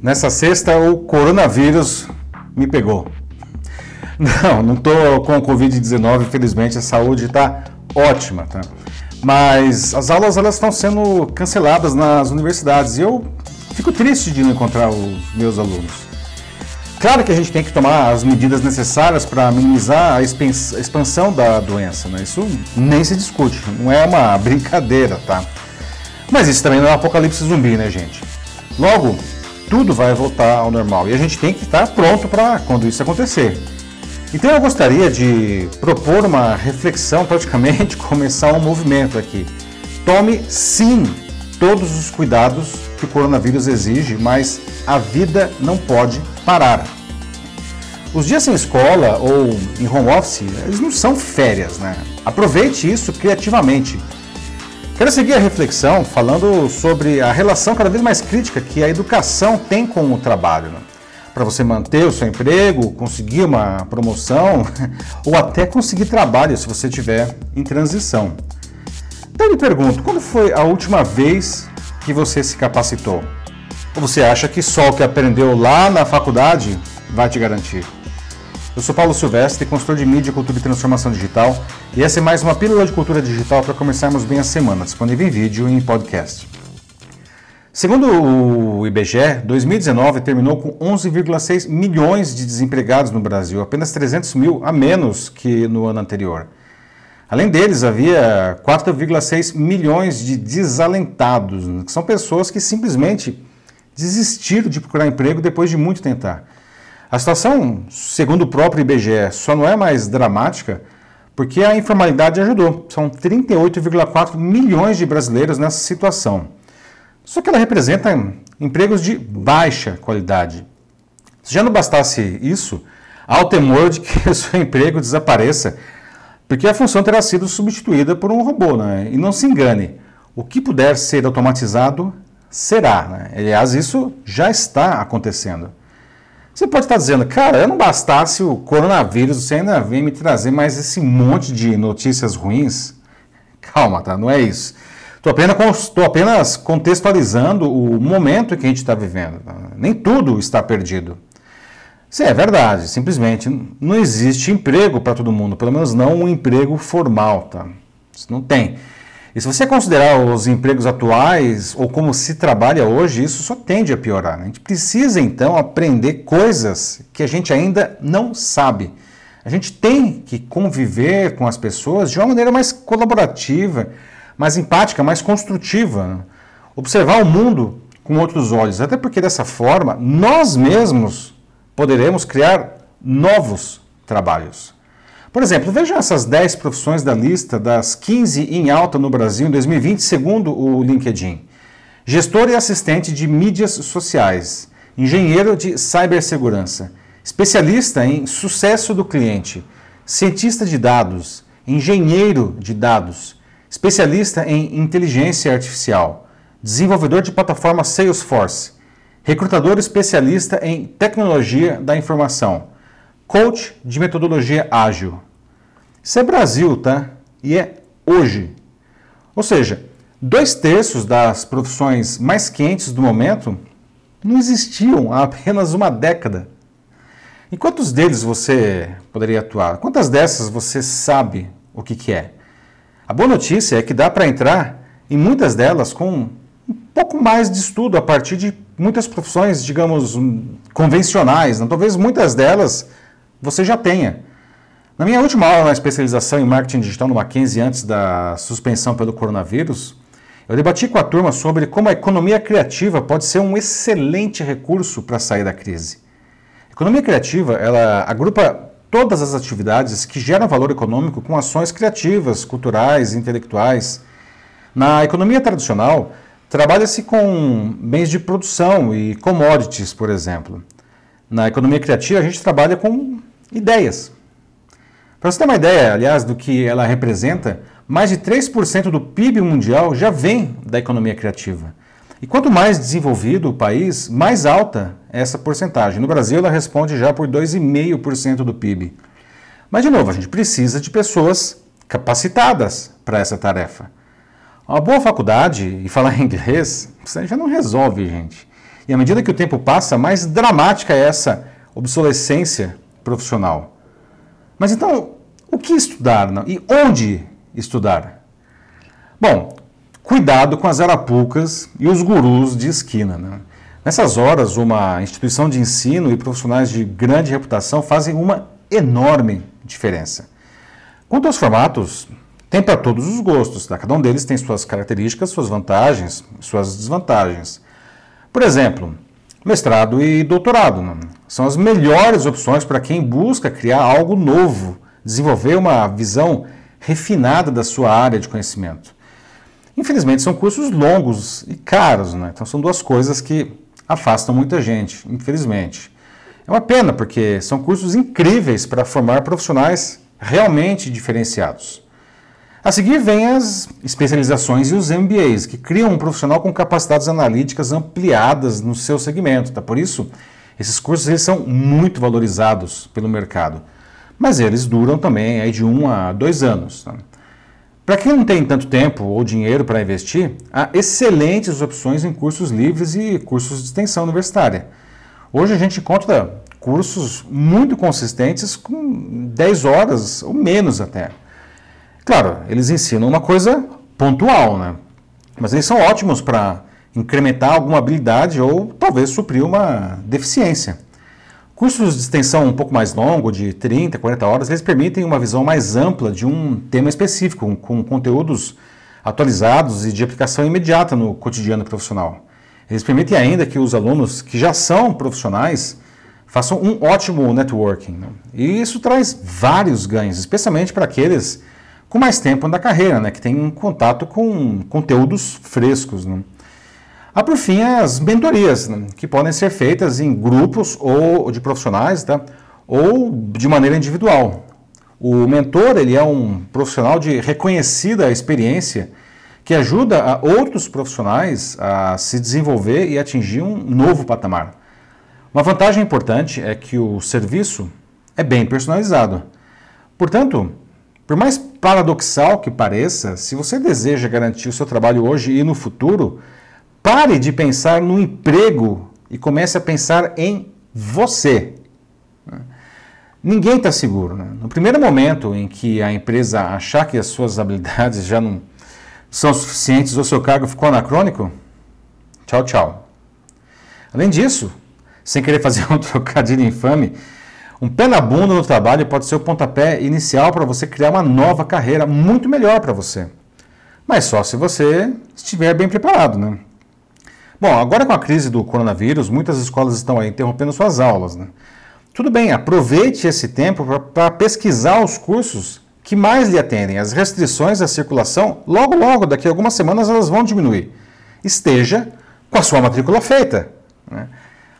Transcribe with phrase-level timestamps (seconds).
[0.00, 2.06] Nessa sexta, o coronavírus
[2.56, 3.08] me pegou.
[4.18, 7.64] Não, não estou com Covid-19, infelizmente a saúde está
[7.94, 8.60] ótima, tá?
[9.22, 13.24] Mas as aulas elas estão sendo canceladas nas universidades e eu
[13.74, 16.08] fico triste de não encontrar os meus alunos.
[17.00, 21.60] Claro que a gente tem que tomar as medidas necessárias para minimizar a expansão da
[21.60, 22.22] doença, né?
[22.22, 22.44] Isso
[22.76, 25.44] nem se discute, não é uma brincadeira, tá?
[26.30, 28.20] Mas isso também não é um apocalipse zumbi, né, gente?
[28.78, 29.16] Logo,
[29.68, 33.02] tudo vai voltar ao normal e a gente tem que estar pronto para quando isso
[33.02, 33.58] acontecer.
[34.32, 39.46] Então eu gostaria de propor uma reflexão, praticamente começar um movimento aqui.
[40.04, 41.02] Tome sim
[41.58, 42.68] todos os cuidados
[42.98, 46.86] que o coronavírus exige, mas a vida não pode parar.
[48.14, 51.96] Os dias sem escola ou em home office, eles não são férias, né?
[52.24, 53.98] Aproveite isso criativamente.
[54.98, 59.56] Quero seguir a reflexão falando sobre a relação cada vez mais crítica que a educação
[59.56, 60.70] tem com o trabalho.
[60.70, 60.80] Né?
[61.32, 64.66] Para você manter o seu emprego, conseguir uma promoção
[65.24, 68.32] ou até conseguir trabalho se você estiver em transição.
[69.32, 71.68] Então eu me pergunto, quando foi a última vez
[72.04, 73.22] que você se capacitou?
[73.94, 76.76] Ou você acha que só o que aprendeu lá na faculdade
[77.10, 77.86] vai te garantir?
[78.78, 81.64] Eu sou Paulo Silvestre, consultor de mídia, cultura e transformação digital,
[81.96, 85.26] e essa é mais uma pílula de cultura digital para começarmos bem a semana, disponível
[85.26, 86.46] em vídeo e em podcast.
[87.72, 94.60] Segundo o IBGE, 2019 terminou com 11,6 milhões de desempregados no Brasil, apenas 300 mil
[94.64, 96.46] a menos que no ano anterior.
[97.28, 103.44] Além deles, havia 4,6 milhões de desalentados, que são pessoas que simplesmente
[103.96, 106.44] desistiram de procurar emprego depois de muito tentar.
[107.10, 110.82] A situação, segundo o próprio IBGE, só não é mais dramática
[111.34, 112.86] porque a informalidade ajudou.
[112.90, 116.48] São 38,4 milhões de brasileiros nessa situação.
[117.24, 118.12] Só que ela representa
[118.60, 120.66] empregos de baixa qualidade.
[121.42, 122.82] Se já não bastasse isso,
[123.26, 125.78] há o temor de que o seu emprego desapareça,
[126.46, 128.76] porque a função terá sido substituída por um robô.
[128.76, 129.08] Né?
[129.12, 129.98] E não se engane,
[130.34, 132.12] o que puder ser automatizado
[132.50, 133.08] será.
[133.08, 133.30] Né?
[133.36, 135.70] Aliás, isso já está acontecendo.
[136.58, 140.50] Você pode estar dizendo, cara, eu não bastasse o coronavírus, você ainda vem me trazer
[140.50, 142.94] mais esse monte de notícias ruins?
[143.60, 144.18] Calma, tá?
[144.18, 144.74] Não é isso.
[145.16, 149.38] Estou apenas, apenas contextualizando o momento que a gente está vivendo.
[149.38, 149.54] Tá?
[149.76, 151.16] Nem tudo está perdido.
[152.10, 152.88] Sim, é verdade.
[152.88, 153.48] Simplesmente
[153.80, 157.68] não existe emprego para todo mundo, pelo menos não um emprego formal, tá?
[158.12, 158.78] Isso não tem.
[159.38, 163.92] E se você considerar os empregos atuais ou como se trabalha hoje, isso só tende
[163.92, 164.36] a piorar.
[164.36, 164.42] Né?
[164.42, 168.92] A gente precisa então aprender coisas que a gente ainda não sabe.
[169.44, 173.90] A gente tem que conviver com as pessoas de uma maneira mais colaborativa,
[174.36, 176.04] mais empática, mais construtiva.
[176.04, 176.18] Né?
[176.74, 181.32] Observar o mundo com outros olhos, até porque dessa forma nós mesmos
[181.76, 184.74] poderemos criar novos trabalhos.
[185.38, 189.50] Por exemplo, vejam essas 10 profissões da lista das 15 em alta no Brasil em
[189.52, 191.42] 2020, segundo o LinkedIn.
[192.04, 199.64] Gestor e assistente de mídias sociais, engenheiro de cibersegurança, especialista em sucesso do cliente,
[200.04, 206.28] cientista de dados, engenheiro de dados, especialista em inteligência artificial,
[206.60, 208.72] desenvolvedor de plataforma Salesforce,
[209.22, 212.70] recrutador especialista em tecnologia da informação,
[213.28, 215.27] coach de metodologia ágil,
[216.08, 217.10] isso é Brasil, tá?
[217.44, 218.56] E é hoje.
[219.36, 219.84] Ou seja,
[220.18, 223.58] dois terços das profissões mais quentes do momento
[224.24, 226.48] não existiam há apenas uma década.
[227.52, 229.76] Em quantos deles você poderia atuar?
[229.76, 232.32] Quantas dessas você sabe o que, que é?
[233.06, 236.30] A boa notícia é que dá para entrar em muitas delas com
[236.66, 240.16] um pouco mais de estudo a partir de muitas profissões, digamos,
[240.72, 241.60] convencionais.
[241.60, 241.66] Né?
[241.68, 242.88] Talvez muitas delas
[243.42, 244.26] você já tenha.
[244.98, 249.12] Na minha última aula na especialização em marketing digital no Mackenzie, antes da suspensão pelo
[249.12, 249.94] coronavírus,
[250.48, 255.04] eu debati com a turma sobre como a economia criativa pode ser um excelente recurso
[255.04, 255.98] para sair da crise.
[256.68, 262.44] A economia criativa, ela agrupa todas as atividades que geram valor econômico com ações criativas,
[262.44, 264.02] culturais, intelectuais.
[264.74, 266.10] Na economia tradicional,
[266.50, 270.60] trabalha-se com bens de produção e commodities, por exemplo.
[271.30, 273.20] Na economia criativa, a gente trabalha com
[273.52, 274.17] ideias,
[275.20, 279.40] para você ter uma ideia, aliás, do que ela representa, mais de 3% do PIB
[279.40, 281.74] mundial já vem da economia criativa.
[282.22, 286.00] E quanto mais desenvolvido o país, mais alta é essa porcentagem.
[286.00, 288.96] No Brasil, ela responde já por 2,5% do PIB.
[289.70, 293.90] Mas, de novo, a gente precisa de pessoas capacitadas para essa tarefa.
[294.68, 296.92] Uma boa faculdade e falar inglês,
[297.24, 298.46] já não resolve, gente.
[298.86, 303.77] E à medida que o tempo passa, mais dramática é essa obsolescência profissional.
[304.58, 305.14] Mas então,
[305.50, 307.24] o que estudar e onde
[307.54, 308.24] estudar?
[309.20, 309.56] Bom,
[310.02, 313.16] cuidado com as arapucas e os gurus de esquina.
[313.16, 313.40] Né?
[313.84, 320.28] Nessas horas, uma instituição de ensino e profissionais de grande reputação fazem uma enorme diferença.
[321.08, 322.08] Quanto aos formatos,
[322.50, 323.78] tem para todos os gostos, tá?
[323.78, 327.62] cada um deles tem suas características, suas vantagens, suas desvantagens.
[328.32, 328.94] Por exemplo,
[329.44, 330.94] mestrado e doutorado né?
[331.26, 336.46] são as melhores opções para quem busca criar algo novo, desenvolver uma visão
[336.80, 338.94] refinada da sua área de conhecimento.
[339.76, 342.30] Infelizmente, são cursos longos e caros, né?
[342.34, 343.52] então são duas coisas que
[343.86, 345.90] afastam muita gente, infelizmente.
[346.46, 351.82] É uma pena, porque são cursos incríveis para formar profissionais realmente diferenciados.
[352.62, 357.72] A seguir vem as especializações e os MBAs, que criam um profissional com capacidades analíticas
[357.72, 359.52] ampliadas no seu segmento.
[359.52, 359.62] Tá?
[359.62, 360.10] Por isso,
[360.58, 363.62] esses cursos eles são muito valorizados pelo mercado.
[364.18, 366.82] Mas eles duram também aí de um a dois anos.
[366.82, 366.96] Tá?
[367.86, 372.50] Para quem não tem tanto tempo ou dinheiro para investir, há excelentes opções em cursos
[372.50, 374.66] livres e cursos de extensão universitária.
[375.32, 381.12] Hoje a gente encontra cursos muito consistentes com 10 horas ou menos até.
[382.08, 383.66] Claro, eles ensinam uma coisa
[383.98, 384.76] pontual, né?
[385.38, 386.64] Mas eles são ótimos para
[386.96, 390.78] incrementar alguma habilidade ou talvez suprir uma deficiência.
[391.54, 395.44] Cursos de extensão um pouco mais longo, de 30, 40 horas, eles permitem uma visão
[395.44, 398.56] mais ampla de um tema específico, com conteúdos
[399.04, 402.24] atualizados e de aplicação imediata no cotidiano profissional.
[402.70, 405.78] Eles permitem ainda que os alunos que já são profissionais
[406.26, 407.98] façam um ótimo networking.
[407.98, 408.08] Né?
[408.32, 411.46] E isso traz vários ganhos, especialmente para aqueles
[411.88, 416.04] com mais tempo na carreira, né, que tem um contato com conteúdos frescos.
[416.04, 416.22] Né.
[417.14, 422.04] Há por fim as mentorias, né, que podem ser feitas em grupos ou de profissionais,
[422.04, 422.20] tá,
[422.66, 424.44] ou de maneira individual.
[425.00, 428.90] O mentor ele é um profissional de reconhecida experiência
[429.44, 434.54] que ajuda a outros profissionais a se desenvolver e atingir um novo patamar.
[435.32, 437.70] Uma vantagem importante é que o serviço
[438.16, 439.22] é bem personalizado.
[439.96, 440.52] Portanto,
[441.08, 445.54] por mais paradoxal que pareça, se você deseja garantir o seu trabalho hoje e no
[445.54, 446.20] futuro,
[446.82, 451.54] pare de pensar no emprego e comece a pensar em você.
[453.24, 454.18] Ninguém está seguro.
[454.18, 454.26] Né?
[454.38, 458.42] No primeiro momento em que a empresa achar que as suas habilidades já não
[459.10, 461.32] são suficientes ou seu cargo ficou anacrônico,
[462.26, 462.88] tchau, tchau.
[463.94, 464.52] Além disso,
[465.02, 466.92] sem querer fazer um trocadilho infame,
[467.60, 471.02] um pé na bunda no trabalho pode ser o pontapé inicial para você criar uma
[471.02, 473.08] nova carreira muito melhor para você.
[473.86, 476.38] Mas só se você estiver bem preparado, né?
[477.40, 481.28] Bom, agora com a crise do coronavírus, muitas escolas estão aí interrompendo suas aulas, né?
[481.94, 486.78] Tudo bem, aproveite esse tempo para pesquisar os cursos que mais lhe atendem.
[486.78, 490.70] As restrições à circulação, logo, logo, daqui a algumas semanas, elas vão diminuir.
[491.24, 491.88] Esteja
[492.30, 493.48] com a sua matrícula feita.
[493.90, 494.06] Né?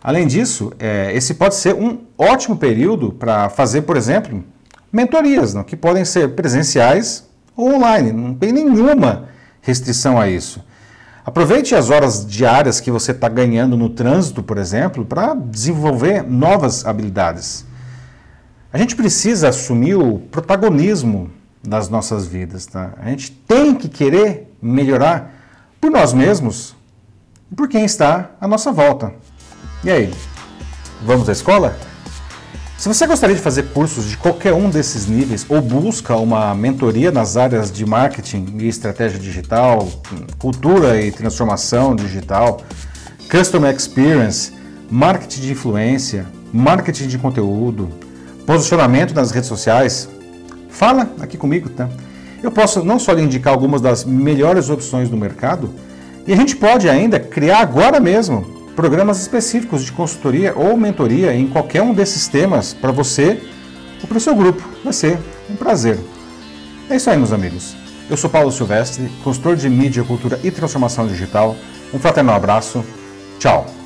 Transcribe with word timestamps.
Além 0.08 0.26
disso, 0.26 0.72
é, 0.78 1.14
esse 1.14 1.34
pode 1.34 1.54
ser 1.54 1.74
um 1.74 1.98
ótimo 2.16 2.56
período 2.56 3.12
para 3.12 3.50
fazer, 3.50 3.82
por 3.82 3.94
exemplo, 3.94 4.42
mentorias, 4.90 5.52
não? 5.52 5.62
que 5.62 5.76
podem 5.76 6.02
ser 6.02 6.30
presenciais 6.30 7.28
ou 7.54 7.74
online, 7.74 8.10
não 8.10 8.34
tem 8.34 8.50
nenhuma 8.50 9.28
restrição 9.60 10.18
a 10.18 10.26
isso. 10.26 10.64
Aproveite 11.26 11.74
as 11.74 11.90
horas 11.90 12.26
diárias 12.26 12.80
que 12.80 12.90
você 12.90 13.12
está 13.12 13.28
ganhando 13.28 13.76
no 13.76 13.90
trânsito, 13.90 14.42
por 14.42 14.56
exemplo, 14.56 15.04
para 15.04 15.34
desenvolver 15.34 16.22
novas 16.22 16.86
habilidades. 16.86 17.66
A 18.72 18.78
gente 18.78 18.96
precisa 18.96 19.50
assumir 19.50 19.96
o 19.96 20.20
protagonismo 20.20 21.30
das 21.62 21.90
nossas 21.90 22.26
vidas. 22.26 22.64
Tá? 22.64 22.94
A 22.98 23.10
gente 23.10 23.30
tem 23.30 23.74
que 23.74 23.90
querer 23.90 24.54
melhorar 24.62 25.34
por 25.78 25.90
nós 25.90 26.14
mesmos 26.14 26.74
e 27.52 27.54
por 27.54 27.68
quem 27.68 27.84
está 27.84 28.30
à 28.40 28.48
nossa 28.48 28.72
volta. 28.72 29.12
E 29.84 29.90
aí, 29.92 30.10
vamos 31.04 31.28
à 31.28 31.32
escola? 31.32 31.78
Se 32.76 32.88
você 32.88 33.06
gostaria 33.06 33.36
de 33.36 33.40
fazer 33.40 33.68
cursos 33.68 34.06
de 34.06 34.16
qualquer 34.16 34.52
um 34.52 34.68
desses 34.68 35.06
níveis 35.06 35.46
ou 35.48 35.62
busca 35.62 36.16
uma 36.16 36.52
mentoria 36.52 37.12
nas 37.12 37.36
áreas 37.36 37.70
de 37.70 37.86
marketing 37.86 38.56
e 38.58 38.66
estratégia 38.66 39.20
digital, 39.20 39.88
cultura 40.36 41.00
e 41.00 41.12
transformação 41.12 41.94
digital, 41.94 42.60
customer 43.30 43.72
experience, 43.72 44.52
marketing 44.90 45.42
de 45.42 45.52
influência, 45.52 46.26
marketing 46.52 47.06
de 47.06 47.18
conteúdo, 47.18 47.88
posicionamento 48.44 49.14
nas 49.14 49.30
redes 49.30 49.48
sociais, 49.48 50.08
fala 50.68 51.08
aqui 51.20 51.36
comigo, 51.36 51.68
tá? 51.68 51.88
Eu 52.42 52.50
posso 52.50 52.82
não 52.82 52.98
só 52.98 53.12
lhe 53.12 53.22
indicar 53.22 53.54
algumas 53.54 53.80
das 53.80 54.04
melhores 54.04 54.70
opções 54.70 55.08
do 55.08 55.16
mercado, 55.16 55.72
e 56.26 56.32
a 56.32 56.36
gente 56.36 56.56
pode 56.56 56.88
ainda 56.88 57.20
criar 57.20 57.60
agora 57.60 58.00
mesmo 58.00 58.57
programas 58.78 59.20
específicos 59.20 59.82
de 59.82 59.90
consultoria 59.90 60.54
ou 60.54 60.76
mentoria 60.76 61.34
em 61.34 61.48
qualquer 61.48 61.82
um 61.82 61.92
desses 61.92 62.28
temas 62.28 62.72
para 62.72 62.92
você 62.92 63.42
ou 64.00 64.06
para 64.06 64.18
o 64.18 64.20
seu 64.20 64.36
grupo. 64.36 64.62
Vai 64.84 64.92
ser 64.92 65.18
um 65.50 65.56
prazer. 65.56 65.98
É 66.88 66.94
isso 66.94 67.10
aí, 67.10 67.16
meus 67.16 67.32
amigos. 67.32 67.74
Eu 68.08 68.16
sou 68.16 68.30
Paulo 68.30 68.52
Silvestre, 68.52 69.10
consultor 69.24 69.56
de 69.56 69.68
mídia, 69.68 70.04
cultura 70.04 70.38
e 70.44 70.52
transformação 70.52 71.08
digital. 71.08 71.56
Um 71.92 71.98
fraternal 71.98 72.36
abraço. 72.36 72.84
Tchau. 73.40 73.77